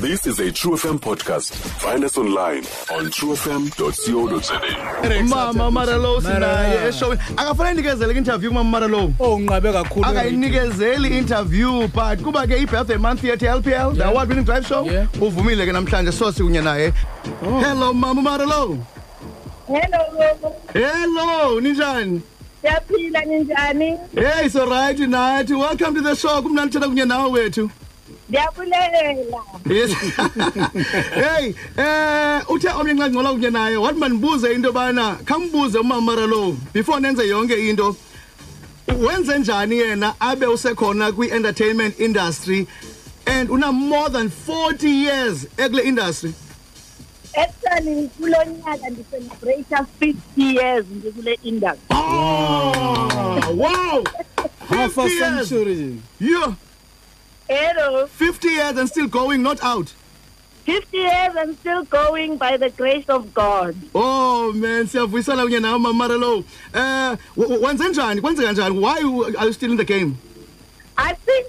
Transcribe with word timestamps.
This 0.00 0.26
is 0.26 0.38
a 0.40 0.50
True 0.52 0.72
FM 0.72 0.98
podcast. 0.98 1.52
Find 1.80 2.04
us 2.04 2.16
online 2.18 2.64
on 2.92 3.06
truefm.co.za. 3.14 4.60
mama 5.28 5.70
maralo 5.70 6.20
sinaye 6.20 6.88
eshowini 6.88 7.20
akafanele 7.36 7.72
inikezele 7.80 8.12
i-interview 8.14 8.50
kumama 8.50 8.70
maralo 8.70 9.12
Oh 9.20 9.34
unqabe 9.36 9.72
kakhulu. 9.72 10.06
akayinikezeli 10.06 11.08
i-interview 11.08 11.88
but 11.88 12.22
kuba 12.22 12.46
ke 12.46 12.56
i-birthday 12.62 12.96
month 12.96 13.24
yethu 13.24 13.46
LPL 13.46 13.96
the 13.96 14.04
award 14.04 14.28
winning 14.28 14.44
drive 14.44 14.66
show 14.66 14.84
Yeah. 14.84 15.06
uvumile 15.22 15.66
ke 15.66 15.72
namhlanje 15.72 16.12
so 16.12 16.32
sikunye 16.32 16.60
naye 16.60 16.92
hello 17.60 17.92
mama 17.92 18.22
maralo 18.22 18.78
Hello. 19.66 20.54
hello 20.72 21.60
ninjani 21.60 22.20
Siyaphila 22.62 23.20
ninjani? 23.24 23.98
hey 24.14 24.48
so 24.48 24.66
right 24.66 24.98
nathi 24.98 25.54
welcome 25.54 25.94
to 25.94 26.00
the 26.02 26.14
show 26.16 26.42
kumnandi 26.42 26.72
thina 26.72 26.86
kunye 26.88 27.04
nawe 27.04 27.30
wethu 27.30 27.70
Ndiyabulela. 28.28 29.42
yes 29.70 29.90
hey 31.14 31.54
eh 31.76 32.50
uthe 32.50 32.68
omnye 32.68 32.94
nxa 32.94 33.10
ngcola 33.10 33.32
kunye 33.32 33.50
naye 33.50 33.76
wathi 33.76 33.98
mandibuze 33.98 34.52
into 34.54 34.68
yobana 34.68 35.14
khambuze 35.24 35.78
umama 35.78 36.00
maralo 36.00 36.56
before 36.72 37.00
nenze 37.00 37.28
yonke 37.28 37.68
into 37.68 37.96
wenze 39.00 39.38
njani 39.38 39.78
yena 39.78 40.14
abe 40.20 40.46
usekhona 40.46 41.12
kwi-entertainment 41.12 42.00
industry 42.00 42.66
and 43.26 43.50
una 43.50 43.72
more 43.72 44.08
than 44.10 44.28
40 44.48 44.88
years 44.88 45.46
ekule 45.56 45.82
industry 45.82 46.32
Actually 47.36 48.08
kulonyaka 48.08 48.90
ndi 48.90 49.04
celebrate 49.10 49.64
50 50.00 50.16
years 50.36 50.86
ndikule 50.90 51.38
industry. 51.42 51.80
oh 51.90 53.54
wow 53.56 54.04
Half 54.68 54.98
a 54.98 55.02
50 55.02 55.10
years. 55.14 55.48
century. 55.48 56.00
yeah 56.20 56.52
Hello. 57.48 58.06
50 58.06 58.48
years 58.48 58.76
and 58.78 58.88
still 58.88 59.06
going 59.08 59.42
not 59.42 59.62
out 59.62 59.92
50 60.64 60.96
years 60.96 61.36
and 61.36 61.56
still 61.58 61.84
going 61.84 62.38
by 62.38 62.56
the 62.56 62.70
grace 62.70 63.04
of 63.08 63.34
God. 63.34 63.76
oh 63.94 64.52
man 64.52 64.86
siyavuyisana 64.86 65.42
kunye 65.42 65.60
nawe 65.60 65.78
mama 65.78 65.92
maralo 66.08 66.44
eh 66.74 67.16
w- 67.36 67.58
wenze 67.60 67.88
njani 67.88 68.20
kwenzeka 68.20 68.52
njani 68.52 68.78
why 68.78 68.94
are 69.38 69.46
you 69.46 69.52
still 69.52 69.70
in 69.70 69.76
the 69.76 69.84
game 69.84 70.14
I 70.96 71.14
think 71.14 71.46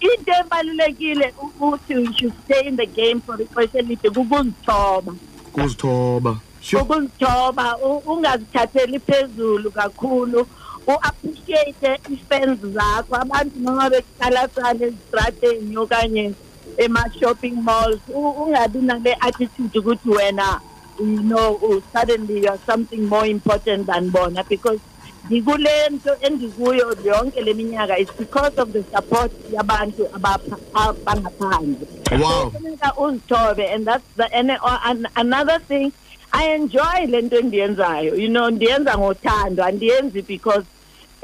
into 0.00 0.32
ebalulekile 0.40 1.34
ukuthi 1.42 1.94
we 1.94 2.12
should 2.12 2.32
stay 2.44 2.66
in 2.68 2.76
the 2.76 2.86
game 2.86 3.20
for 3.20 3.42
ixesha 3.42 3.78
elide 3.78 4.10
kukuzithoba. 4.10 5.14
kuzithoba 5.52 6.38
sure 6.62 6.82
ukuzithoba 6.82 7.76
ungazithatheli 8.06 8.98
phezulu 9.00 9.70
kakhulu 9.70 10.46
u-appreciate 10.86 12.00
i-fans 12.12 12.60
zakho 12.76 13.16
abantu 13.16 13.60
noma 13.60 13.90
bekucalasana 13.90 14.84
ezitrateni 14.86 15.76
okanye 15.76 16.32
ema-shopping 16.78 17.56
malls 17.62 18.00
ungabi 18.14 18.78
nale 18.78 19.16
attitude 19.20 19.78
ukuthi 19.78 20.10
wena 20.10 20.60
you 20.98 21.22
know 21.22 21.54
uh, 21.62 21.82
suddenly 21.92 22.40
you're 22.44 22.58
something 22.66 23.02
more 23.08 23.26
important 23.30 23.86
than 23.86 24.10
bona 24.10 24.42
because 24.48 24.80
ngikule 25.26 25.70
nto 25.90 26.16
endikuyo 26.20 26.96
yonke 27.04 27.40
le 27.40 27.54
minyaka 27.54 27.98
is 27.98 28.08
because 28.18 28.58
of 28.62 28.72
the 28.72 28.82
support 28.92 29.32
yabantu 29.52 30.08
Wow. 32.20 32.50
kufuneka 32.50 32.92
uzithobe 32.96 33.72
and 33.72 33.86
that's 33.86 34.04
the 34.16 34.24
and, 34.36 34.50
uh, 34.50 34.94
another 35.16 35.58
thing 35.68 35.92
i 36.32 36.44
enjoy 36.54 37.06
le 37.08 37.22
nto 37.22 37.38
endiyenzayo 37.38 38.14
you 38.16 38.28
know 38.28 38.50
ndiyenza 38.50 38.98
ngothando 38.98 39.64
andiyenzi 39.64 40.22
because 40.22 40.64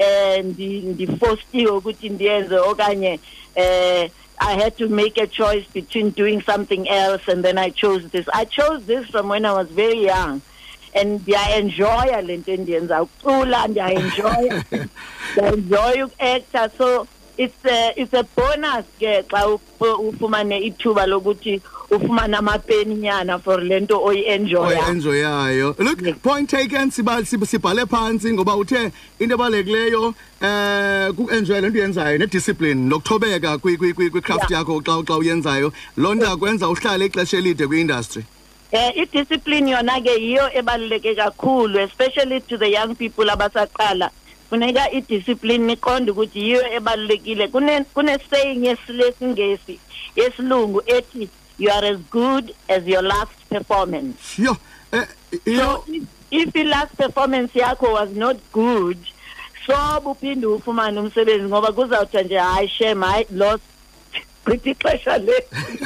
eh 0.01 0.45
ndi 0.45 0.69
ndiforsiwe 0.81 1.70
ukuthi 1.70 2.09
ndiyenze 2.09 2.56
okanye 2.70 3.12
eh 3.55 4.11
I 4.42 4.55
had 4.55 4.79
to 4.79 4.89
make 4.89 5.19
a 5.19 5.27
choice 5.27 5.67
between 5.75 6.11
doing 6.11 6.41
something 6.41 6.89
else 6.89 7.29
and 7.29 7.45
then 7.45 7.59
I 7.59 7.69
chose 7.69 8.09
this. 8.09 8.27
I 8.33 8.47
chose 8.47 8.87
this 8.87 9.07
from 9.12 9.29
when 9.29 9.45
I 9.45 9.53
was 9.53 9.69
very 9.69 10.07
young. 10.07 10.41
And 10.95 11.20
ndiyaenjoya 11.20 12.23
le 12.23 12.37
nto 12.37 12.53
endiyenza 12.53 13.03
ukucula 13.03 13.69
ndiyaenjoya 13.69 14.64
ndiyaenjoya 15.33 16.07
uku-acta 16.07 16.70
so 16.79 17.07
it's 17.45 17.64
a, 17.64 17.92
it's 17.96 18.12
a 18.12 18.23
bonus 18.36 18.84
ke 19.01 19.12
xa 19.33 19.40
uf- 19.55 19.98
ufumane 20.08 20.56
ithuba 20.68 21.06
lokuthi 21.06 21.61
ufumane 21.90 22.36
amapeni 22.36 22.95
nyana 23.05 23.39
for 23.39 23.58
le 23.61 23.80
nto 23.80 23.96
oyi-enjoya. 24.08 24.78
Oyenjoyayo 24.84 25.74
look 25.79 26.02
Yes. 26.02 26.17
point 26.23 26.48
taken 26.50 26.90
siba- 26.90 27.24
sib- 27.24 27.46
sibhale 27.46 27.86
phantsi 27.86 28.33
ngoba 28.33 28.56
uthe 28.56 28.92
into 29.18 29.34
ebalulekileyo 29.36 30.14
eh 30.42 31.08
kuenjoya 31.17 31.61
lento 31.61 31.79
uyenzayo 31.79 32.18
nediscipline 32.18 32.89
nokuthobeka 32.89 33.58
kwi- 33.58 33.77
kwi- 33.77 33.95
kwi- 33.95 34.11
kwi-craft 34.11 34.50
Yeah. 34.50 34.61
yakho 34.61 34.80
xa 34.83 35.02
xa 35.08 35.17
uyenzayo 35.18 35.73
loo 35.96 36.14
nto 36.14 36.27
yakwenza 36.27 36.68
uhlale 36.68 37.06
ixesha 37.06 37.39
elide 37.39 37.67
kwi-industry. 37.67 38.24
Eh 38.73 38.92
i-discipline 39.02 39.67
yona 39.70 40.00
ke 40.00 40.12
yiyo 40.20 40.45
ebaluleke 40.55 41.14
kakhulu 41.17 41.79
especially 41.80 42.40
to 42.40 42.56
the 42.56 42.68
young 42.70 42.95
people 42.95 43.24
abasaqala. 43.30 44.11
Funeka 44.50 44.90
i-discipline 44.92 45.66
niqonde 45.66 46.11
ukuthi 46.11 46.40
yiyo 46.40 46.72
ebalulekile. 46.77 47.48
Kune 47.48 47.84
kune 47.94 48.18
saying 48.30 48.64
yesilesingesi 48.64 49.78
yesilungu 50.16 50.83
ethi 50.86 51.28
you 51.58 51.70
are 51.70 51.84
as 51.84 51.98
good 52.11 52.55
as 52.68 52.86
your 52.86 53.02
last 53.02 53.48
performance. 53.48 54.38
Yo 54.38 54.56
eh 54.92 55.06
so 55.44 55.50
yo. 55.50 55.84
If, 55.86 56.05
if 56.30 56.56
i-last 56.56 56.96
performance 56.96 57.52
yakho 57.52 57.92
was 57.92 58.11
not 58.14 58.36
good 58.52 58.98
sobe 59.66 60.08
uphinde 60.08 60.46
ufumane 60.46 61.00
umsebenzi 61.00 61.48
ngoba 61.48 61.72
kuzawuthiwa 61.72 62.22
nje 62.22 62.38
hayi 62.38 62.68
shem 62.68 63.02
hayi 63.02 63.27
lost 63.30 63.64
chithi 64.46 64.70
ixesha 64.70 65.18
le. 65.18 65.34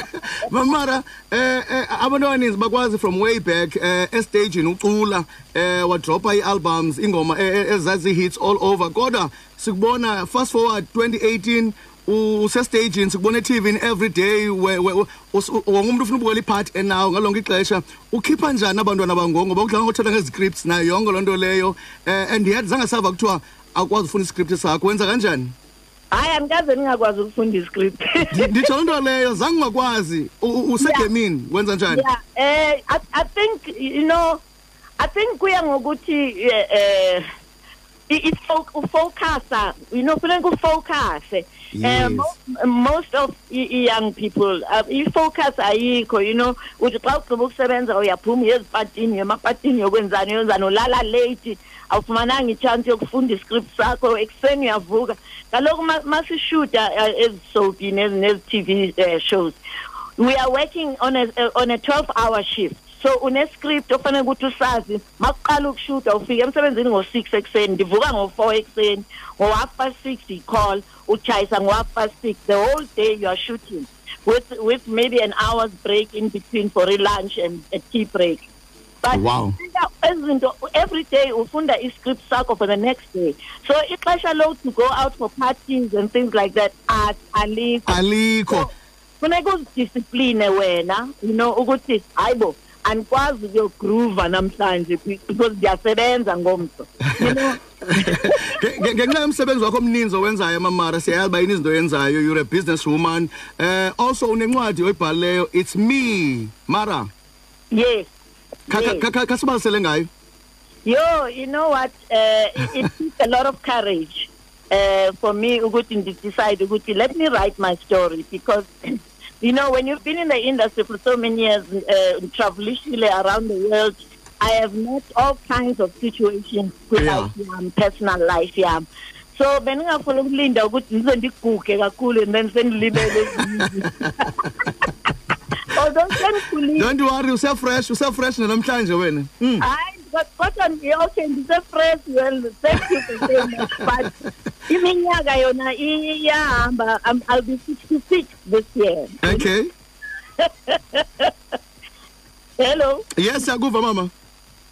Mamara 0.51 1.03
eh 1.31 1.63
eh, 1.69 2.03
abantu 2.03 2.27
abaninzi 2.27 2.57
bakwazi 2.57 2.97
from 2.99 3.19
way 3.19 3.39
back 3.39 3.75
eh 3.75 4.07
estagini 4.11 4.67
ucula 4.71 5.25
eh 5.53 5.89
wadropa 5.89 6.35
ii-albums 6.35 6.97
ingoma 6.99 7.39
eh, 7.39 7.55
eh, 7.55 7.75
ezazi-hits 7.75 8.37
all 8.37 8.57
over. 8.61 8.89
Kodwa 8.89 9.29
sikubona 9.57 10.25
fast 10.25 10.51
forward 10.51 10.85
2018 10.95 11.71
usestagini 12.07 13.11
sikubona 13.11 13.37
eTVini 13.37 13.79
every 13.81 14.09
day 14.09 14.49
we- 14.49 14.77
we- 14.77 14.93
we- 14.93 15.05
us- 15.33 15.49
u- 15.49 15.63
wonke 15.65 15.89
umuntu 15.89 16.03
ufuna 16.03 16.17
ubukela 16.17 16.39
ipart 16.39 16.75
enawo 16.75 17.11
ngalonke 17.11 17.39
ixesha. 17.39 17.81
Ukhipha 18.11 18.53
njani 18.53 18.79
abantwana 18.79 19.15
bangongo? 19.15 19.45
Ngoba 19.45 19.61
kudlanga 19.61 19.85
ngothatha 19.85 20.11
ngezi-scripts 20.11 20.65
nayo 20.65 20.83
yonke 20.87 21.11
loo 21.11 21.21
nto 21.21 21.37
leyo. 21.37 21.75
Eh 22.05 22.27
and 22.31 22.47
yet 22.47 22.65
zange 22.65 22.87
sava 22.87 23.11
kuthiwa 23.11 23.41
akwazi 23.75 24.05
ufunda 24.05 24.23
iscript 24.25 24.55
sakho. 24.55 24.87
Wenza 24.87 25.05
kanjani? 25.05 25.49
Hayi 26.15 26.31
andikaze 26.37 26.75
ndingakwazi 26.75 27.21
ukufunda 27.21 27.57
iscript. 27.57 28.01
Ndi- 28.15 28.47
nditsho 28.47 28.73
loo 28.75 28.83
nto 28.83 29.01
leyo 29.01 29.33
zange 29.33 29.55
ungakwazi. 29.55 30.29
U- 30.41 30.47
u- 30.47 30.73
usegemini 30.73 31.47
wenza 31.51 31.75
njani? 31.75 32.01
Yeah 32.01 32.21
eh 32.35 32.83
I, 32.87 32.97
i 33.13 33.23
think 33.35 33.77
you 33.81 34.03
know 34.03 34.39
i 34.97 35.07
think 35.07 35.37
kuya 35.37 35.63
ngokuthi 35.63 36.41
eh, 36.41 37.23
eh 38.09 38.15
i- 38.17 38.27
i- 38.29 38.31
fo- 38.47 38.67
ufocusa 38.73 39.73
you 39.91 40.01
know 40.03 40.15
funeka 40.17 40.47
ufocus 40.47 41.43
Yes. 41.73 41.83
Eh, 41.83 42.07
mo- 42.09 42.65
most 42.65 43.13
of 43.15 43.31
i-young 43.51 44.13
people 44.13 44.63
uh, 44.63 44.83
i-focus 44.89 45.59
ayikho 45.59 46.21
you 46.21 46.33
know. 46.33 46.55
Uthi 46.79 46.99
xa 46.99 47.17
ugqiba 47.17 47.43
ukusebenza 47.45 47.97
uyaphuma 47.97 48.43
uye 48.43 48.55
ezipatini 48.55 49.17
emapatini 49.19 49.79
yokwenzani 49.81 50.31
yenzani 50.33 50.63
ulala 50.65 51.03
late 51.03 51.57
awufumananga 51.89 52.51
itshansi 52.51 52.89
yokufunda 52.89 53.33
iscript 53.35 53.75
sakho 53.77 54.17
ekuseni 54.17 54.61
uyavuka. 54.65 55.15
Kaloku 55.51 55.81
ma- 55.83 56.01
masishuta 56.05 56.91
uh, 56.91 57.19
ezisoapy 57.21 57.91
nezi 57.91 58.15
nezi-tv 58.15 58.93
uh, 58.97 59.19
shows. 59.19 59.53
We 60.17 60.33
are 60.35 60.49
working 60.51 60.95
on 61.01 61.15
a, 61.17 61.23
uh, 61.23 61.49
on 61.55 61.71
a 61.71 61.77
12 61.77 62.09
hour 62.15 62.43
shift 62.43 62.75
so 63.05 63.17
unescript 63.21 63.91
ofanele 63.91 64.21
ukuthi 64.23 64.45
usazi 64.45 64.99
makuqala 65.19 65.69
ukushuta 65.69 66.15
ufika 66.15 66.43
emsebenzini 66.43 66.89
ngo-six 66.89 67.33
ekuseni 67.33 67.73
ndivuka 67.73 68.13
ngo-four 68.13 68.55
ekuseni 68.55 69.03
ngo-half 69.39 69.69
past 69.77 69.95
six 70.03 70.19
i-call 70.27 70.81
utshayisa 71.07 71.61
ngo-half 71.61 71.87
past 71.93 72.13
six 72.21 72.37
the 72.47 72.55
whole 72.55 72.85
day 72.95 73.13
you 73.13 73.27
are 73.27 73.37
shooting 73.37 73.85
with, 74.25 74.51
with 74.59 74.87
maybe 74.87 75.19
an 75.21 75.33
hour's 75.37 75.71
break 75.83 76.13
in 76.13 76.29
between 76.29 76.69
for 76.69 76.85
lunch 76.97 77.37
and 77.37 77.63
a 77.71 77.79
tea 77.79 78.05
break. 78.05 78.49
But 79.01 79.19
Wow. 79.19 79.53
ezinto 80.01 80.55
every 80.73 81.03
day 81.03 81.31
ufunda 81.31 81.77
iscript 81.79 82.21
sakho 82.29 82.57
for 82.57 82.65
the 82.65 82.77
next 82.77 83.13
day. 83.13 83.35
So 83.67 83.73
ixesha 83.89 84.33
lo 84.33 84.55
to 84.55 84.71
go 84.71 84.87
out 84.91 85.13
for 85.15 85.29
parties 85.29 85.93
and 85.93 86.11
things 86.11 86.33
like 86.33 86.53
that 86.53 86.73
alikho. 86.87 87.83
Alikho. 87.85 88.71
Funeka 89.21 89.53
uzidiscipline 89.55 90.49
wena 90.49 91.07
you 91.21 91.33
know 91.33 91.53
ukuthi 91.53 92.01
hayibo 92.15 92.55
andikwazi 92.89 93.45
ukuyogroova 93.45 94.27
namhlanje 94.29 94.97
be- 95.05 95.19
because 95.27 95.55
ndiyasebenza 95.57 96.37
ngomso. 96.37 96.85
You 97.19 97.33
know 97.33 97.53
Nge- 98.61 98.79
nge- 98.79 98.93
ngenxa 98.95 99.19
yomsebenzi 99.21 99.63
wakho 99.63 99.77
omninzi 99.77 100.15
owenzayo 100.15 100.59
mamara 100.59 100.99
siyayazi 101.01 101.27
uba 101.29 101.39
yini 101.39 101.53
izinto 101.53 101.69
oyenzayo. 101.69 102.21
You're 102.21 102.41
a 102.41 102.43
business 102.45 102.85
woman 102.87 103.29
eh 103.59 103.91
also 103.97 104.27
unencwadi 104.27 104.83
oyibhalileyo 104.83 105.49
it's 105.53 105.75
me. 105.75 106.47
Mara. 106.67 107.07
Yes 107.71 108.07
Kha- 108.69 108.81
yes. 108.81 108.95
kha- 109.01 109.11
kha- 109.11 109.25
khasibalisele 109.25 109.79
ngayo? 109.81 110.07
Yo, 110.85 111.27
you 111.27 111.45
know 111.47 111.69
what? 111.69 111.91
Uh, 112.11 112.47
it, 112.73 112.85
it 112.85 112.91
takes 112.97 113.19
a 113.19 113.27
lot 113.27 113.45
of 113.47 113.61
courage 113.61 114.29
uh, 114.71 115.11
for 115.19 115.33
me 115.33 115.59
ukuthi 115.61 115.95
ndi 115.95 116.15
decide 116.23 116.63
ukuthi 116.63 116.93
let 116.95 117.15
me 117.15 117.27
write 117.29 117.57
my 117.59 117.75
story 117.85 118.25
because 118.31 118.65
you 119.41 119.53
know, 119.53 119.71
when 119.71 119.87
you've 119.87 120.03
been 120.03 120.17
in 120.17 120.27
the 120.27 120.37
industry 120.37 120.83
for 120.83 120.97
so 120.97 121.15
many 121.17 121.41
years, 121.41 121.63
uh, 121.71 122.19
travelishly 122.35 123.07
around 123.09 123.47
the 123.47 123.69
world, 123.69 123.95
I 124.41 124.51
have 124.61 124.73
met 124.73 125.03
all 125.15 125.37
kinds 125.47 125.79
of 125.79 125.95
situations 125.97 126.73
Yeah. 126.91 127.29
um, 127.57 127.71
personal 127.75 128.25
life 128.25 128.57
Yeah. 128.57 128.79
So 129.37 129.59
bengingafuna 129.59 130.21
ukulinda 130.21 130.65
ukuthi 130.65 130.95
ngize 130.95 131.15
ndiguge 131.15 131.77
kakhulu 131.77 132.21
and 132.23 132.33
then 132.35 132.49
sendilibele. 132.49 133.25
Although 135.77 136.07
sengikhulile 136.07 136.79
don't 136.79 137.01
worry 137.01 137.31
usefresh 137.33 137.89
usefresh 137.89 138.37
namhlanje 138.37 138.93
wena 138.93 139.25
hayi 139.39 139.99
but 140.11 140.27
kodwa 140.37 140.69
okay 141.05 141.27
ndise-fresh 141.27 141.99
well 142.07 142.41
thank 142.61 142.89
you 142.91 143.01
for 143.01 143.27
saying 143.27 143.51
that 143.51 143.69
but 143.79 144.13
iminyaka 144.69 145.35
yona 145.35 145.73
i- 145.73 146.17
iyahamba 146.17 146.99
I'm- 147.05 147.21
i'll 147.29 147.41
be 147.41 147.57
66 147.67 148.25
this 148.51 148.65
year 148.75 149.07
okay 149.33 149.63
hello 152.57 153.05
yes 153.17 153.45
siyakuva 153.45 153.81
mama 153.81 154.09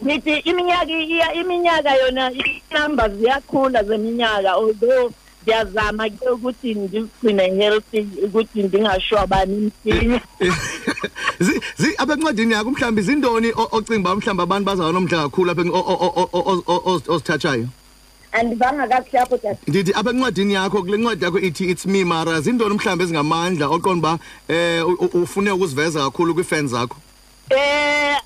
ngithi 0.05 0.33
iminyaka 0.37 0.91
iya 0.91 1.33
iminyaka 1.33 1.95
yona 1.95 2.31
inamba 2.31 3.09
ziyakhula 3.09 3.83
zeminyaka 3.83 4.53
although 4.55 5.11
ngiyazama 5.43 6.09
ke 6.09 6.29
ukuthi 6.29 6.75
ngizigcine 6.75 7.43
healthy 7.55 8.07
ukuthi 8.25 8.63
ndingashwabani 8.63 9.71
msinya 9.85 10.21
Zi- 11.39 11.61
zi 11.77 11.95
apha 11.97 12.13
encwadini 12.13 12.53
yakho 12.53 12.71
mhlawumbi 12.71 13.01
zindoni 13.01 13.51
o- 13.51 13.67
ocinga 13.71 13.99
uba 13.99 14.15
mhlawumbi 14.15 14.43
abantu 14.43 14.65
bazaba 14.65 14.91
nomdla 14.91 15.21
kakhulu 15.23 15.51
apha 15.51 15.61
en- 15.61 15.69
o- 15.69 15.73
o- 15.93 16.13
o- 16.21 16.29
o- 16.33 16.63
o- 16.67 16.83
o- 16.85 17.01
ozithatshayo 17.13 17.67
andivanga 18.33 18.97
apho 18.97 19.37
tata 19.37 19.57
ndithi 19.67 19.93
apha 19.93 20.09
encwadini 20.09 20.53
yakho 20.53 20.81
kule 20.83 20.97
ncwadi 20.97 21.25
yakho 21.25 21.39
ithi 21.39 21.69
it's 21.69 21.85
me 21.85 22.03
mara. 22.03 22.41
Zindoni 22.41 22.75
mhlawumbi 22.75 23.03
ezingamandla 23.03 23.67
oqonda 23.67 24.17
uba 24.17 24.19
um 24.49 25.23
ufune 25.23 25.51
ukuziveza 25.51 25.99
kakhulu 26.03 26.33
kwii-fans 26.33 26.71
zakho? 26.71 26.97
Eh, 27.49 28.17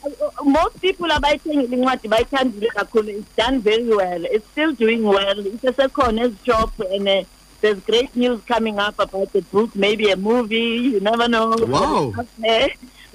most 0.46 0.80
people 0.80 1.12
abayithengile 1.12 1.78
incwadi 1.78 2.08
bayithandile 2.08 2.68
kakhulu. 2.68 3.10
It's 3.10 3.36
done 3.36 3.60
very 3.60 3.90
well. 3.90 4.26
It's 4.26 4.48
still 4.52 4.74
doing 4.74 5.04
well. 5.04 5.36
Isesekhona 5.36 6.22
ezishop 6.22 6.80
and 6.92 7.08
uh, 7.08 7.24
there's 7.62 7.80
great 7.80 8.16
news 8.16 8.40
coming 8.48 8.80
up 8.80 9.00
about 9.00 9.34
the 9.34 9.42
book 9.42 9.76
maybe 9.76 10.10
a 10.12 10.16
movie 10.16 10.78
you 10.94 11.00
never 11.00 11.28
know. 11.28 11.56
Wow. 11.68 12.14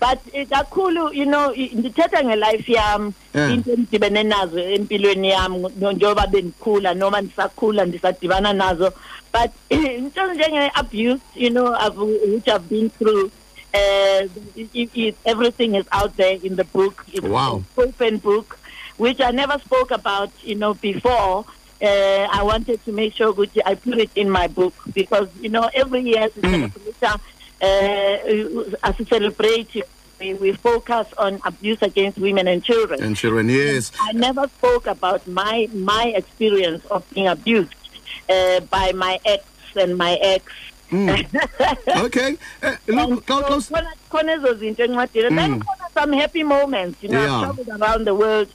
But 0.03 0.19
eh, 0.35 0.47
kakhulu 0.51 1.15
you 1.15 1.27
know 1.27 1.53
ndithetha 1.55 2.25
ngelife 2.25 2.73
yam 2.73 3.13
into 3.55 3.71
endidibene 3.73 4.23
nazo 4.23 4.59
empilweni 4.59 5.29
yam 5.31 5.53
njengoba 5.77 6.27
bendikhula 6.27 6.95
noma 6.95 7.21
ndisakhula 7.21 7.85
ndisadibana 7.85 8.53
nazo 8.53 8.93
but 9.33 9.51
into 9.71 10.21
njenge-abuse 10.35 11.21
you 11.37 11.51
know 11.51 11.73
I've, 11.75 11.97
which 12.35 12.49
i've 12.49 12.69
been 12.69 12.91
through 12.91 13.31
uh, 13.75 14.27
it, 14.57 14.69
it, 14.75 14.91
it, 14.95 15.15
everything 15.25 15.77
is 15.77 15.87
out 15.93 16.15
there 16.17 16.37
in 16.43 16.57
the 16.57 16.65
book. 16.65 17.05
It's 17.13 17.23
Wow. 17.27 17.63
open 17.79 18.19
book, 18.19 18.59
which 18.99 19.19
I 19.21 19.31
never 19.31 19.59
spoke 19.61 19.91
about, 19.93 20.31
you 20.43 20.57
know, 20.57 20.75
before. 20.75 21.47
Uh, 21.81 22.29
I 22.31 22.43
wanted 22.43 22.85
to 22.85 22.93
make 22.93 23.15
sure 23.15 23.33
that 23.33 23.51
I 23.65 23.75
put 23.75 23.97
it 23.99 24.11
in 24.15 24.29
my 24.29 24.47
book 24.47 24.75
because, 24.93 25.27
you 25.41 25.49
know, 25.49 25.71
every 25.75 26.03
year 26.03 26.21
as 26.25 26.37
a 26.37 26.41
celebrator, 26.43 27.03
uh, 27.03 27.17
as 27.63 29.01
a 29.01 29.05
celebrate, 29.07 29.71
we, 30.19 30.35
we 30.35 30.53
focus 30.53 31.07
on 31.19 31.41
abuse 31.45 31.81
against 31.83 32.19
women 32.19 32.49
and 32.49 32.63
children. 32.65 33.03
and 33.03 33.17
children 33.17 33.49
yes. 33.49 33.93
I 34.01 34.13
never 34.13 34.49
spoke 34.49 34.87
about 34.87 35.27
my 35.27 35.69
my 35.73 36.13
experience 36.17 36.85
of 36.87 37.09
being 37.11 37.29
abused 37.29 37.75
uh, 38.29 38.61
by 38.61 38.93
my 38.93 39.19
ex 39.25 39.45
and 39.77 39.97
my 39.97 40.15
ex. 40.15 40.45
okay. 40.93 42.37
Eh, 42.63 42.77
look 42.89 43.25
xa- 43.25 43.63
so 43.63 43.75
ezo 44.29 44.59
then 45.39 45.63
some 45.95 46.13
happy 46.13 46.43
moments 46.43 47.03
you 47.03 47.09
know 47.09 47.23
Yeah. 47.23 47.35
I've 47.35 47.45
traveled 47.57 47.81
around 47.81 48.07
the 48.07 48.15
world 48.15 48.49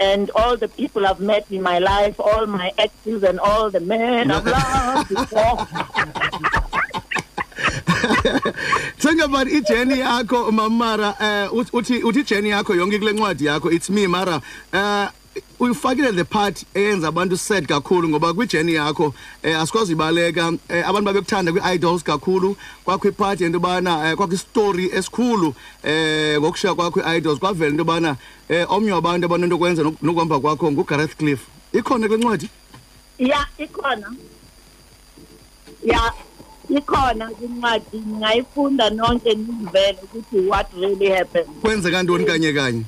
and 0.00 0.28
all 0.34 0.56
the 0.56 0.66
people 0.66 1.06
I've 1.06 1.20
met 1.20 1.46
in 1.52 1.62
my 1.62 1.78
life 1.78 2.18
all 2.18 2.46
my 2.46 2.72
exes 2.78 3.22
and 3.22 3.38
all 3.38 3.70
the 3.70 3.78
men 3.78 4.32
I've 4.32 4.44
loved 4.44 5.08
before 5.10 5.56
Think 8.98 9.20
about 9.22 9.48
ijeni 9.48 9.98
yakho 10.00 10.52
mamara 10.52 11.14
eh 11.20 11.48
ut- 11.52 11.70
uthi 11.72 12.02
uthi 12.02 12.20
ijeni 12.20 12.48
yakho 12.50 12.74
yonke 12.74 12.98
kule 12.98 13.12
ncwadi 13.12 13.44
yakho 13.44 13.70
it's 13.72 13.90
me 13.90 14.06
mara 14.06 14.40
eh 14.72 15.08
uyifakile 15.60 16.12
the 16.12 16.24
part 16.24 16.64
eyenza 16.74 17.08
abantu 17.08 17.36
sad 17.36 17.66
kakhulu 17.66 18.08
ngoba 18.08 18.34
kwijeni 18.34 18.74
yakho 18.74 19.14
eh 19.42 19.60
asikwazi 19.60 19.92
ibaleka 19.92 20.52
eh, 20.68 20.88
abantu 20.88 21.04
babekuthanda 21.04 21.52
kwi-idols 21.52 22.02
kakhulu 22.02 22.56
kwakho 22.84 23.08
ipart 23.08 23.40
yento 23.40 23.56
yobana 23.56 24.10
eh, 24.10 24.16
kwakho 24.16 24.34
istory 24.34 24.90
esikhulu 24.94 25.54
eh 25.82 26.40
ngokushiya 26.40 26.74
kwakho 26.74 27.00
i-idols. 27.00 27.38
Kwavela 27.38 27.70
into 27.70 27.80
yobana 27.80 28.16
eh 28.48 28.66
omnye 28.72 28.92
wabantu 28.92 29.26
abanento 29.26 29.58
kwenza 29.58 29.82
nok- 29.82 30.02
nokuhamba 30.02 30.40
kwakho 30.40 30.72
ngugareth 30.72 31.16
cliff. 31.16 31.40
Ikhona 31.72 32.06
kule 32.08 32.18
ncwadi? 32.18 32.48
Ya 33.18 33.46
ikhona. 33.58 34.12
Ya 35.84 36.12
ikhona 36.68 37.30
kwincwadi 37.30 37.98
ngingayifunda 37.98 38.90
nonke 38.90 39.34
nizivele 39.34 39.98
ukuthi 40.02 40.38
what 40.48 40.66
really 40.74 41.10
happened. 41.10 41.48
Kwenzeka 41.62 42.02
ntoni 42.02 42.24
kanye 42.24 42.52
kanye? 42.52 42.82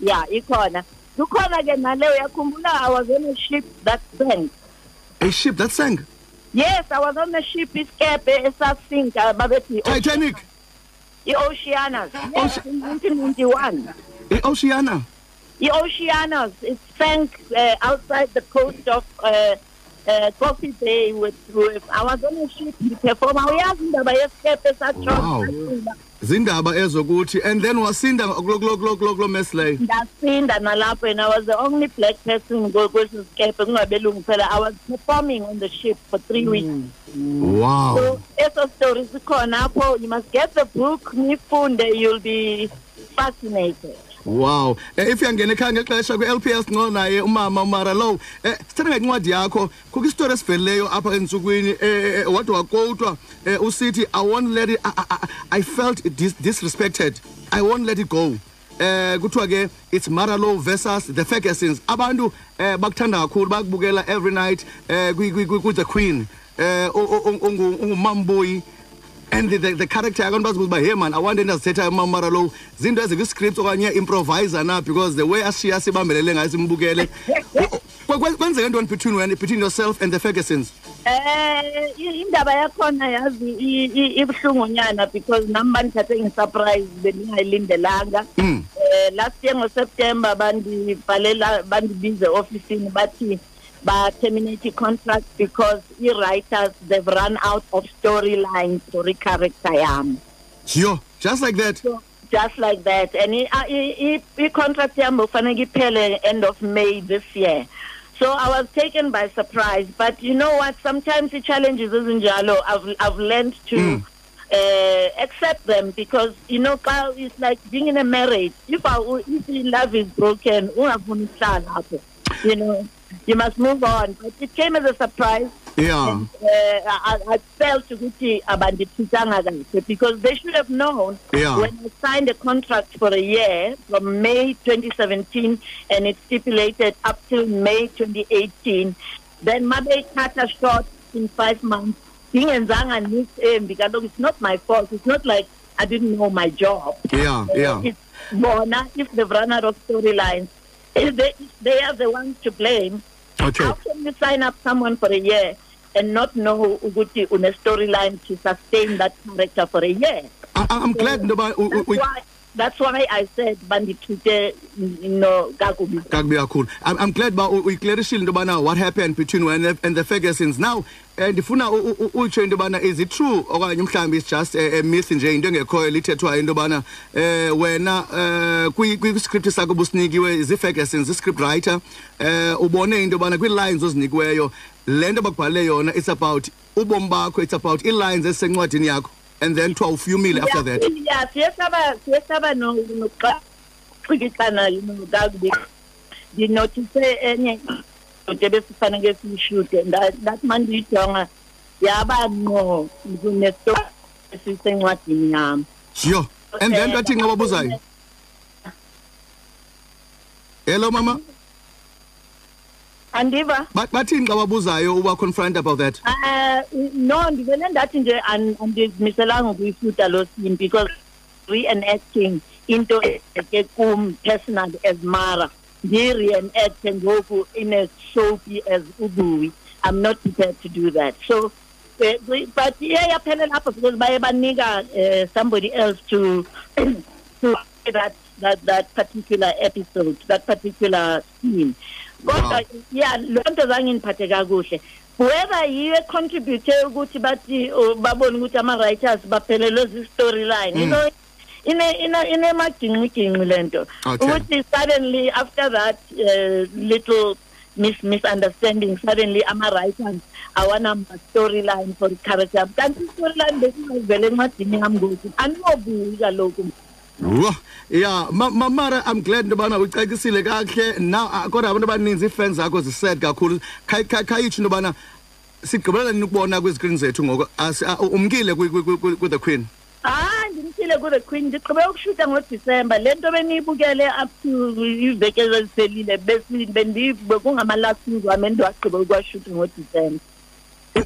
Ya 0.00 0.26
ikhona. 0.30 0.82
Kukhona 1.16 1.62
ke 1.62 1.76
naleyo 1.76 2.14
yakhumbula 2.16 2.70
I 2.80 2.90
was 2.90 3.10
on 3.10 3.24
a 3.24 3.36
ship 3.36 3.64
that 3.84 4.00
sank. 4.18 4.52
A 5.20 5.30
ship 5.30 5.56
that 5.56 5.70
sank? 5.70 6.00
Yes, 6.52 6.84
I 6.90 6.98
was 6.98 7.16
on 7.16 7.30
the 7.32 7.42
ship 7.42 7.70
iskepe 7.74 8.46
esasinka 8.46 9.34
babethi 9.34 9.82
titanic. 9.82 10.36
i-Oceanos. 11.26 12.10
Yes, 12.34 12.58
in 12.64 12.80
1991. 12.80 13.94
i-oceana. 14.30 15.02
I-Oceanos, 15.60 16.52
it 16.62 16.78
sank 16.96 17.38
uh, 17.54 17.76
outside 17.82 18.32
the 18.32 18.40
coast 18.42 18.88
of 18.88 19.04
uh, 19.22 19.56
uh, 20.10 20.30
Coffee 20.38 20.72
Bay 20.80 21.12
with, 21.12 21.34
with, 21.54 21.82
I 21.90 22.02
was 22.04 22.22
on 22.24 22.36
a 22.36 22.48
ship 22.48 22.74
ngiperform. 22.82 23.36
Awuyazi 23.36 23.80
indaba 23.86 24.12
yesikepe 24.12 24.70
Wow. 24.80 25.46
satshona. 25.46 25.94
zindaba 26.22 26.76
ezokuthi 26.76 27.40
and 27.44 27.62
then 27.62 27.76
wasinda 27.76 28.24
kulo 28.28 29.28
mess 29.28 29.54
leyo 29.54 29.78
ndasinda 29.80 30.58
nalapho 30.60 31.10
and 31.10 31.20
I 31.20 31.28
was 31.28 31.46
the 31.46 31.56
only 31.58 31.86
black 31.86 32.22
person 32.24 32.70
kwe- 32.72 32.88
kwesi 32.88 33.16
sikepe 33.24 33.64
kungabelungu 33.64 34.22
phela. 34.24 34.46
I 34.50 34.58
was 34.60 34.74
performing 34.88 35.42
on 35.44 35.58
the 35.58 35.68
ship 35.68 35.96
for 36.10 36.18
three 36.18 36.46
weeks. 36.46 36.68
wow 37.16 37.96
So 37.96 38.20
eso 38.36 38.66
story 38.76 39.04
sikhona 39.06 39.56
apho 39.68 39.98
you 40.00 40.08
must 40.08 40.30
get 40.32 40.52
the 40.54 40.64
book 40.66 41.12
nifunde 41.14 41.88
you'll 41.94 42.20
be 42.20 42.68
fascinated. 43.16 43.96
Wow. 44.24 44.76
Eh, 44.96 45.08
if 45.12 45.20
uyangena 45.22 45.52
ekhaya 45.52 45.72
ngexesha 45.72 46.16
kwi-LPL 46.18 46.62
nqo 46.68 46.90
naye 46.90 47.20
umama 47.20 47.62
umara 47.62 47.94
Louw. 47.94 48.10
Um 48.44 48.52
sithetha 48.68 48.90
ngencwadi 48.90 49.30
yakho 49.30 49.70
kukho 49.90 50.06
isitori 50.06 50.32
esiveleleyo 50.32 50.88
apha 50.94 51.14
entsukwini 51.14 51.72
um 52.26 52.34
wade 52.34 52.52
wakowutwa 52.52 53.16
um 53.46 53.66
usithi 53.66 54.06
i 54.12 54.20
won't 54.26 54.50
let 54.50 54.68
it 54.68 54.80
I, 55.50 55.62
felt 55.62 56.02
dis 56.16 56.34
disrespected. 56.34 57.20
I 57.52 57.62
won't 57.62 57.86
let 57.86 57.98
it 57.98 58.08
go. 58.08 58.36
Eh 58.78 59.18
kuthiwa 59.18 59.46
ke 59.48 59.70
it's 59.92 60.08
Mara 60.10 60.36
Louw 60.36 60.58
versus 60.60 61.06
the 61.06 61.24
Fergusons. 61.24 61.80
Abantu 61.88 62.30
eh 62.58 62.76
bakuthanda 62.76 63.26
kakhulu 63.26 63.48
bakubukela 63.48 64.04
every 64.06 64.32
night 64.32 64.64
eh 64.88 65.12
kwi- 65.14 65.32
the 65.74 65.84
queen. 65.84 66.28
Eh 66.58 66.88
ungumambuyi 66.94 68.62
and 69.32 69.48
the, 69.50 69.58
the, 69.58 69.72
the 69.74 69.86
character 69.86 70.22
yakantu 70.22 70.42
bazibuza 70.44 70.66
uba 70.66 70.78
hey 70.80 70.94
man 70.94 71.12
awante 71.14 71.40
into 71.40 71.52
azithethayo 71.54 71.88
umamara 71.90 72.30
Louw 72.30 72.50
zinto 72.80 73.02
ezikwiscript 73.02 73.58
okanye 73.58 73.88
improvisa 73.94 74.64
na 74.64 74.80
because 74.80 75.16
the 75.16 75.22
way 75.26 75.42
ashiya 75.42 75.80
sibambelele 75.80 76.34
ngayo 76.34 76.48
simbukele 76.48 77.08
Kwe- 78.06 78.18
kwe- 78.18 78.36
kwenzeke 78.36 78.68
ntoni 78.68 78.86
between 78.88 79.14
wena 79.14 79.36
between 79.36 79.60
yourself 79.60 80.02
and 80.02 80.12
the 80.12 80.18
fergusons? 80.18 80.72
Eh 81.04 81.92
i- 81.98 82.20
indaba 82.22 82.52
yakhona 82.52 83.08
yazi 83.08 83.50
i- 83.58 83.90
i- 83.94 84.14
ibuhlungonyana 84.20 85.06
because 85.12 85.46
nami 85.48 85.70
bandithathe 85.72 86.18
ngisurprise 86.20 86.88
bendingayilindelanga 87.02 88.26
Mm. 88.38 88.64
eh 88.76 89.10
last 89.14 89.36
year 89.44 89.56
ngoSeptember 89.56 90.34
bandibhalela 90.36 91.62
bandibize 91.62 92.26
officeini 92.26 92.90
bathi 92.90 93.24
ba 93.24 93.38
terminate 93.84 94.64
i-contract 94.66 95.24
because 95.38 95.82
i-writers 96.02 96.70
they've 96.86 97.06
run 97.06 97.38
out 97.42 97.64
of 97.72 97.84
storyline 98.02 98.80
story 98.88 99.14
character 99.14 99.72
yam. 99.74 100.20
Yo 100.66 101.00
just 101.18 101.42
like 101.42 101.56
that? 101.56 101.78
So 101.78 102.02
just 102.30 102.58
like 102.58 102.84
that. 102.84 103.14
And 103.14 103.34
i- 103.34 103.48
i- 103.52 103.96
i- 104.38 104.42
i-contract 104.44 104.96
yami 104.96 105.26
ufanele 105.26 105.66
iphele 105.66 106.18
end 106.24 106.44
of 106.44 106.60
may 106.62 107.00
this 107.00 107.24
year. 107.34 107.66
So 108.18 108.32
i 108.32 108.48
was 108.48 108.66
taken 108.74 109.10
by 109.10 109.28
surprise 109.30 109.86
but 109.96 110.22
you 110.22 110.34
know 110.34 110.56
what? 110.56 110.74
Sometimes 110.82 111.32
i-challenges 111.34 111.90
ezinjalo 111.90 112.56
i've, 112.66 112.94
I've 113.00 113.16
learned 113.18 113.54
to 113.66 113.76
Mm. 113.76 114.04
uh, 114.52 115.22
accept 115.22 115.64
them 115.66 115.90
because 115.92 116.34
you 116.48 116.58
know 116.58 116.76
xa 116.76 117.14
it's 117.16 117.38
like 117.38 117.58
being 117.70 117.86
in 117.88 117.96
a 117.96 118.04
marriage. 118.04 118.52
If 118.68 118.84
I, 118.84 118.98
if 119.26 119.44
love 119.48 119.94
is 119.94 120.06
broken 120.08 120.68
ungafuni 120.68 121.28
ukuhlala 121.28 121.60
lapho 121.64 122.00
you 122.44 122.56
know 122.56 122.86
you 123.30 123.36
must 123.36 123.56
move 123.58 123.82
on. 123.84 124.14
But 124.20 124.32
it 124.40 124.52
came 124.56 124.74
as 124.74 124.84
a 124.84 124.94
surprise. 124.94 125.48
Yeah. 125.76 126.24
Uh, 126.42 126.48
I, 127.10 127.18
I 127.34 127.38
felt 127.60 127.88
ukuthi 127.94 128.32
abandithithanga 128.54 129.38
kahle 129.46 129.86
because 129.86 130.16
they 130.24 130.34
should 130.38 130.56
have 130.60 130.68
known 130.80 131.18
Yeah. 131.32 131.56
when 131.62 131.74
I 131.86 131.90
signed 132.04 132.28
a 132.28 132.34
contract 132.34 132.90
for 132.98 133.10
a 133.20 133.22
year 133.36 133.76
from 133.88 134.20
May 134.26 134.54
2017 134.64 135.58
and 135.90 136.06
it 136.10 136.16
stipulated 136.26 136.96
up 137.04 137.18
till 137.28 137.46
May 137.46 137.86
2018 137.86 138.94
then 139.48 139.62
mabe 139.72 139.96
thatha 140.16 140.46
short 140.58 140.86
in 141.14 141.28
five 141.40 141.62
months. 141.62 141.98
Ingenzanga 142.34 142.98
nisembi 143.12 143.76
kaloku 143.82 144.06
it's 144.10 144.18
not 144.18 144.40
my 144.40 144.56
fault. 144.56 144.88
It's 144.92 145.06
not 145.06 145.24
like 145.24 145.46
I 145.78 145.84
didn't 145.86 146.16
know 146.18 146.30
my 146.30 146.48
job. 146.50 146.96
Yeah 147.12 147.46
yeah. 147.54 147.80
It's 147.90 148.02
bona 148.32 148.88
if 148.96 149.08
they've 149.12 149.30
run 149.38 149.52
out 149.52 149.64
of 149.64 149.76
storylines 149.86 150.48
they, 150.94 151.32
they 151.62 151.80
are 151.80 151.92
the 151.94 152.10
ones 152.10 152.36
to 152.42 152.50
blame 152.50 153.02
okay 153.42 153.64
how 153.64 153.72
can 153.74 154.04
you 154.04 154.12
sign 154.20 154.42
up 154.42 154.54
someone 154.62 154.96
for 154.96 155.08
a 155.12 155.18
year 155.18 155.54
and 155.96 156.12
not 156.14 156.34
know 156.36 156.78
ukuthi 156.82 157.26
une 157.30 157.52
storyline 157.52 158.18
to 158.26 158.36
sustain 158.36 158.96
that 158.98 159.12
character 159.26 159.66
for 159.66 159.84
a 159.84 159.88
year? 159.88 160.22
I, 160.56 160.66
I- 160.70 160.80
i'm 160.82 160.92
glad 160.92 161.22
u- 161.22 161.68
That's 161.70 161.88
u- 161.88 161.98
why 161.98 162.22
that's 162.56 162.80
why 162.80 163.06
I 163.10 163.28
said 163.36 163.58
bandithute 163.68 164.54
no 164.76 165.52
kakubi. 165.58 166.02
kakubi 166.08 166.36
kakhulu 166.36 166.68
I'm, 166.84 166.98
i'm 166.98 167.12
glad 167.12 167.34
ba 167.36 167.44
u- 167.48 167.62
uyiklerishile 167.62 168.20
into 168.20 168.32
yobana 168.32 168.62
what 168.62 168.76
happened 168.78 169.16
between 169.16 169.42
wena 169.44 169.78
and 169.82 169.96
the 169.96 170.02
fergusons 170.04 170.58
now 170.58 170.78
um 170.78 170.84
ndifuna 171.28 171.70
u- 171.70 171.76
u- 171.90 171.96
u- 172.04 172.10
utsho 172.20 172.42
into 172.42 172.56
yobana 172.56 172.80
is 172.82 172.98
it 173.00 173.08
true 173.10 173.44
okanye 173.48 173.82
mhlawumbi 173.82 174.16
is 174.16 174.24
just 174.30 174.54
a, 174.54 174.78
a 174.78 174.82
myth 174.82 175.10
nje 175.10 175.34
into 175.34 175.48
engekhoyo 175.48 175.90
lithethwayo 175.90 176.40
into 176.40 176.50
yobana 176.50 176.82
um 177.14 177.60
wena 177.60 178.04
um 178.12 178.72
kwiscript 178.72 179.50
sakho 179.50 179.74
businikiwe 179.74 180.42
zii-fergusons 180.42 181.08
i-script 181.08 181.40
writer 181.40 181.80
um 182.20 182.56
ubone 182.60 183.02
into 183.02 183.14
yobana 183.14 183.38
kwii-lines 183.38 183.82
ozinikiweyo 183.82 184.50
le 184.86 185.12
nto 185.12 185.22
bakubhalele 185.22 185.66
yona 185.66 185.94
it's 185.94 186.08
about 186.08 186.48
ubomi 186.76 187.08
bakho 187.08 187.42
it's 187.42 187.54
about 187.54 187.84
ii-lines 187.84 188.26
ezisencwadini 188.26 188.86
yakho 188.86 189.10
and 189.40 189.56
then 189.56 189.74
kuthiwa 189.74 189.90
ufumile 189.90 190.40
after 190.40 190.64
that 190.64 190.82
Yeah, 191.04 191.32
siyesaba 191.32 191.94
siyesaba 192.04 192.54
no 192.54 192.72
noxa 192.72 193.40
xikixana 194.08 194.70
no 194.70 195.06
kakubi. 195.10 195.52
Ndinothise 196.34 197.18
enye 197.22 197.58
into 198.30 198.46
ebesifanele 198.46 199.14
siyishude 199.14 199.82
that 200.24 200.42
man 200.44 200.62
ndiyijonga 200.62 201.28
yaba 201.80 202.28
ngqo 202.28 202.88
kunesto 203.22 203.74
esisencwadini 204.32 205.32
yami. 205.32 205.64
yho 206.04 206.26
and 206.60 206.74
then 206.74 206.90
bathi 206.92 207.14
xa 207.14 207.26
babuzayo 207.28 207.80
hello 210.66 210.90
mama 210.90 211.20
Andiva? 213.12 213.66
Bathini 213.74 214.26
xa 214.26 214.36
babuzayo 214.36 215.02
about 215.56 215.78
that 215.78 216.00
Uh, 216.06 216.62
no 216.94 217.30
ndivele 217.30 217.68
ndathi 217.68 218.00
nje 218.00 218.20
an- 218.20 218.56
andizimiselanga 218.62 219.50
ukuyifuta 219.50 220.08
lo 220.08 220.24
scene 220.24 220.56
because 220.56 220.90
reenacting 221.48 222.40
into 222.68 223.00
eke 223.34 223.64
kum 223.76 224.14
personal 224.24 224.70
as 224.84 224.96
Mara 225.02 225.50
ndi-reenacte 225.84 226.94
ngoku 226.94 227.46
in 227.54 227.72
as 227.72 227.88
soapy 228.14 228.62
as 228.70 228.82
ubuwi 228.98 229.52
i'm 229.84 230.02
not 230.02 230.20
prepared 230.22 230.60
to 230.62 230.68
do 230.68 230.90
that. 230.90 231.14
So 231.26 231.52
eh, 232.00 232.16
but 232.54 232.80
iye 232.80 232.96
yaphelela 232.96 233.54
apho 233.54 233.74
because 233.74 233.96
baye 233.96 234.18
banika 234.18 234.84
uh, 234.84 235.26
somebody 235.34 235.72
else 235.74 236.00
to 236.08 236.46
to 237.40 237.56
that 237.92 238.14
that 238.38 238.62
that 238.64 238.94
particular 238.94 239.52
episode 239.60 240.16
that 240.26 240.46
particular 240.46 241.22
scene. 241.40 241.74
Kodwa 242.24 242.50
Wow. 242.50 242.62
yeah 242.92 243.16
loo 243.16 243.42
nto 243.50 243.66
zange 243.66 243.92
ndiphathe 243.92 244.28
kakuhle. 244.28 244.80
Whoever 245.18 245.64
yiyo 245.68 245.94
econtribute 245.96 246.72
ukuthi 246.86 247.18
bathi 247.18 247.72
oh, 247.72 247.94
babone 247.94 248.38
ukuthi 248.38 248.58
ama-writers 248.58 249.20
baphelelwe 249.26 249.86
zi-storyline. 249.86 250.80
You 250.80 250.86
know 250.86 251.08
ine 251.64 251.90
ine 252.04 252.18
inemagingxigingxi 252.34 253.44
le 253.44 253.62
nto 253.62 253.86
Okay. 254.06 254.26
ukuthi 254.28 254.64
suddenly 254.74 255.30
after 255.30 255.70
that 255.70 255.96
uh, 256.12 256.66
little 256.76 257.36
mis 257.76 257.96
misunderstanding 258.02 258.98
suddenly 258.98 259.42
ama-writers 259.44 260.16
awanama-storyline 260.54 261.94
for 261.98 262.08
i-character 262.12 262.66
kanti 262.76 263.04
i-storyline 263.04 263.58
besingayivele 263.60 264.26
encwadini 264.26 264.76
yami 264.80 264.98
ngoku 264.98 265.30
andinobuyi 265.36 266.16
kaloku 266.16 266.66
Whoa. 267.20 267.54
yeah 267.90 268.28
ma- 268.32 268.50
ma- 268.50 268.70
mara 268.70 269.02
i'm 269.06 269.20
glad 269.22 269.44
into 269.44 269.56
yobana 269.56 269.78
ucacisile 269.78 270.42
kakuhle 270.42 270.98
now 270.98 271.28
ah, 271.32 271.48
kodwa 271.48 271.70
abantu 271.70 271.84
abaninzi 271.84 272.24
iifans 272.24 272.56
zakho 272.56 272.80
zised 272.80 273.18
kakhulu 273.20 273.60
Khay- 273.86 274.04
khay- 274.04 274.24
khayitsho 274.24 274.62
into 274.62 274.62
yobana 274.62 274.94
sigqibelela 275.64 276.12
nini 276.12 276.24
ukubona 276.24 276.60
kwizikrini 276.60 276.96
zethu 276.96 277.24
ngoko 277.24 277.48
ah, 277.58 277.96
umkile 278.00 278.54
kwi-the 278.54 279.38
queen 279.38 279.66
hayi 280.02 280.59
ndimthile 280.90 280.98
ku-the 280.98 281.20
queen. 281.20 281.48
Ndigqibe 281.48 281.80
ukushuta 281.90 282.28
ngodisemba. 282.28 282.98
Le 282.98 283.14
nto 283.14 283.30
beniyibukele 283.30 284.06
up 284.22 284.30
to 284.42 284.84
iveke 284.84 285.40
eziphelile 285.40 286.16
besi- 286.18 286.66
bendi- 286.66 287.14
bekungama-last 287.14 288.00
week 288.06 288.24
wami 288.24 288.46
endiwagqibe 288.46 288.96
ukuwashuta 288.98 289.50
ngodisemba. 289.50 290.20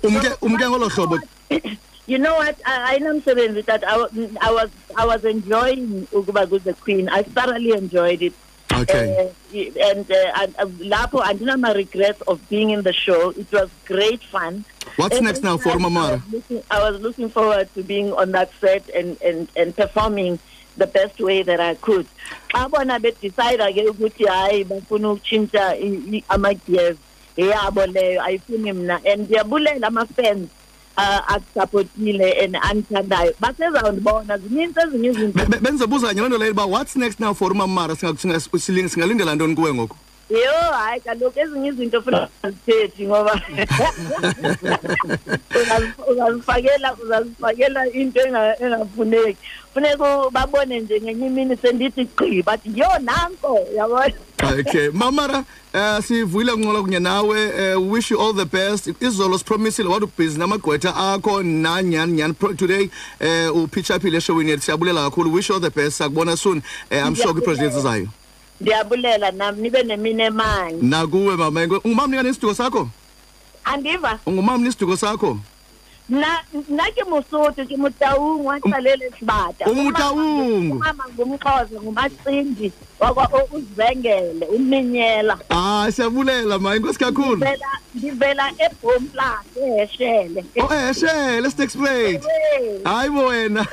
Umke 0.03 0.29
umke 0.43 0.69
ngolo 0.69 0.89
hlobo. 0.89 1.19
You 2.07 2.19
know 2.19 2.37
what? 2.37 2.57
I- 2.67 2.93
ayinamsebenzi 3.01 3.65
that 3.65 3.83
I, 3.83 3.97
wa- 3.97 4.11
I 4.43 4.51
was 4.53 4.71
I 4.95 5.07
was 5.07 5.25
enjoying 5.25 6.07
ukuba 6.13 6.47
ku 6.47 6.59
the 6.59 6.75
queen. 6.75 7.09
I 7.09 7.23
thoroughly 7.23 7.73
enjoyed 7.73 8.21
it. 8.21 8.35
Okay. 8.83 9.33
Uh, 9.53 9.91
and 9.91 10.11
uh, 10.11 10.41
and, 10.41 10.55
uh, 10.59 10.67
lapho 10.91 11.23
andinama 11.23 11.75
regrets 11.75 12.21
of 12.23 12.41
being 12.49 12.71
in 12.71 12.83
the 12.83 12.93
show. 12.93 13.31
It 13.31 13.51
was 13.53 13.71
great 13.87 14.23
fun. 14.23 14.65
What's 14.97 15.15
Every 15.17 15.27
next 15.27 15.43
now 15.43 15.57
for 15.57 15.71
Mamara? 15.79 16.11
I 16.11 16.13
was, 16.15 16.33
looking, 16.33 16.63
I 16.71 16.91
was 16.91 17.01
looking 17.01 17.29
forward 17.29 17.69
to 17.75 17.83
being 17.83 18.13
on 18.13 18.33
that 18.33 18.51
set 18.61 18.89
and 18.91 19.21
and 19.23 19.49
and 19.57 19.75
performing 19.77 20.39
the 20.77 20.87
best 20.87 21.21
way 21.21 21.43
that 21.43 21.61
I 21.61 21.75
could. 21.77 22.07
Xa 22.53 22.69
bona 22.71 22.99
bedecide 23.01 23.59
ke 23.75 23.87
ukuthi 23.91 24.27
hayi 24.27 24.65
bafuna 24.65 25.17
ukutshintsha 25.19 25.75
i- 25.79 26.17
i- 26.19 26.25
ama-gears. 26.31 26.97
Yabo 27.37 27.87
leyo 27.87 28.23
ayifuni 28.23 28.73
mna 28.73 29.01
and 29.07 29.29
ndiyabulela 29.29 29.87
ama-fans 29.87 30.49
akusaphotile 30.97 32.45
and 32.45 32.57
anithandayo 32.57 33.33
baseround 33.41 34.01
bona 34.01 34.39
zininzi 34.39 34.81
ezinye 34.87 35.09
izinto 35.09 35.47
bendizobuza 35.61 36.07
kanye 36.07 36.21
loo 36.21 36.29
nto 36.29 36.39
leyo 36.39 36.53
uba 36.53 36.65
what's 36.65 36.97
next 36.97 37.21
now 37.21 37.35
for 37.35 37.53
umamara 37.53 37.97
singalindela 37.97 39.35
ntoni 39.35 39.55
kuwe 39.55 39.75
ngoku? 39.75 39.97
Yo 40.39 40.53
hayi 40.73 41.01
kaloku 41.01 41.41
ezinye 41.41 41.69
izinto 41.69 42.03
funa 42.03 42.29
zithethi 42.45 43.07
ngoba 43.07 43.41
Ungazi- 45.55 45.93
ungazifakela 46.11 46.95
uzazifakela 47.05 47.87
into 47.93 48.21
enga- 48.21 48.57
engafuneki 48.65 49.37
funeka 49.75 50.31
babone 50.31 50.81
nje 50.81 51.01
ngenye 51.01 51.27
imini 51.27 51.57
sendithi 51.57 52.05
gqi 52.05 52.43
bathi 52.43 52.71
yo 52.81 52.87
nanko 53.01 53.59
yabona 53.77 54.15
okay 54.61 54.89
mamara 54.91 55.45
um 55.75 56.03
sivuyile 56.03 56.53
kuncola 56.53 56.83
kunye 56.83 56.99
nawe 56.99 57.75
uh, 57.75 57.93
wish 57.93 58.11
you 58.11 58.21
all 58.21 58.35
the 58.35 58.45
best. 58.45 58.91
Izolo 59.01 59.39
sipromisile 59.39 59.89
wathi 59.89 60.05
ubhizi 60.05 60.39
namagqwetha 60.39 60.97
akho 60.97 61.43
nanyani 61.43 62.13
nyani 62.13 62.35
Pro- 62.35 62.55
today 62.55 62.91
um 63.21 63.63
upitchaphile 63.63 64.17
eshowini 64.19 64.51
yethu 64.51 64.63
siyabulela 64.65 65.05
kakhulu 65.05 65.33
wish 65.35 65.49
you 65.51 65.55
all 65.57 65.63
the 65.63 65.71
best 65.71 65.97
sakubona 65.99 66.37
soon 66.37 66.63
um 66.91 66.99
i'm 67.09 67.15
sure 67.17 67.33
kwiiprojects 67.33 67.77
ezayo 67.77 68.09
ndiyabulela 68.61 69.31
nami 69.31 69.63
nibe 69.63 69.83
nemini 69.83 70.23
emanye. 70.23 70.83
Nakuwe 70.83 71.37
mama 71.37 71.61
ungumamnika 71.85 72.23
nesiduko 72.23 72.55
sakho? 72.55 72.89
Andiva. 73.65 74.19
Ungumamni 74.27 74.69
isiduko 74.69 74.97
sakho? 74.97 75.39
Na 76.09 76.45
na 76.69 76.85
ke 76.93 77.05
mosoto 77.09 77.65
ke 77.65 77.77
motaung 77.77 78.45
wa 78.45 78.61
tsalele 78.61 79.11
sebata 79.19 79.65
umtaung 79.67 80.77
mama 80.79 81.05
ngumxhosa 81.17 81.81
ngumacindi. 81.81 82.73
Wakwa 83.01 83.45
uzivengele 83.53 84.47
uminyela. 84.47 85.39
Hayi 85.49 85.93
siyabulela 85.93 86.59
ma 86.59 86.77
inkosi 86.77 86.99
kakhulu. 86.99 87.37
Ndivela 87.37 87.69
ndivela 87.95 88.53
ebhomplaas 88.59 89.47
eheshele. 89.57 90.45
O 90.61 90.75
eshele 90.75 91.51
sitexplate 91.51 92.21
hayi 92.85 93.11
bo 93.11 93.27
wena. 93.27 93.67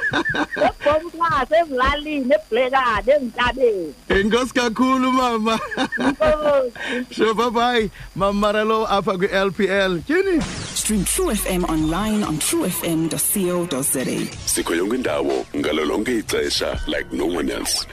Ebhomplaas 0.68 1.52
ezilalini 1.52 2.34
eblekane 2.36 3.14
ezintabeni 3.16 3.94
inkosi 4.22 4.54
kakhulu 4.54 5.12
mama. 5.12 5.60
Inkosi. 6.00 7.14
sure 7.16 7.34
bye 7.34 7.50
bye 7.50 7.90
mamara 8.16 8.64
lo 8.64 8.86
apha 8.86 9.18
kwi-lpl 9.18 10.02
tyhini? 10.08 10.42
Stream 10.76 11.04
True 11.06 11.36
FM 11.36 11.64
online 11.70 12.24
on 12.24 12.38
truefm.co.za. 12.40 14.06
sikho 14.46 14.76
yonke 14.76 14.96
indawo 14.96 15.46
ngalo 15.56 15.86
lonke 15.86 16.18
ixesha 16.18 16.80
like 16.88 17.12
no 17.14 17.26
one 17.26 17.50
else. 17.50 17.86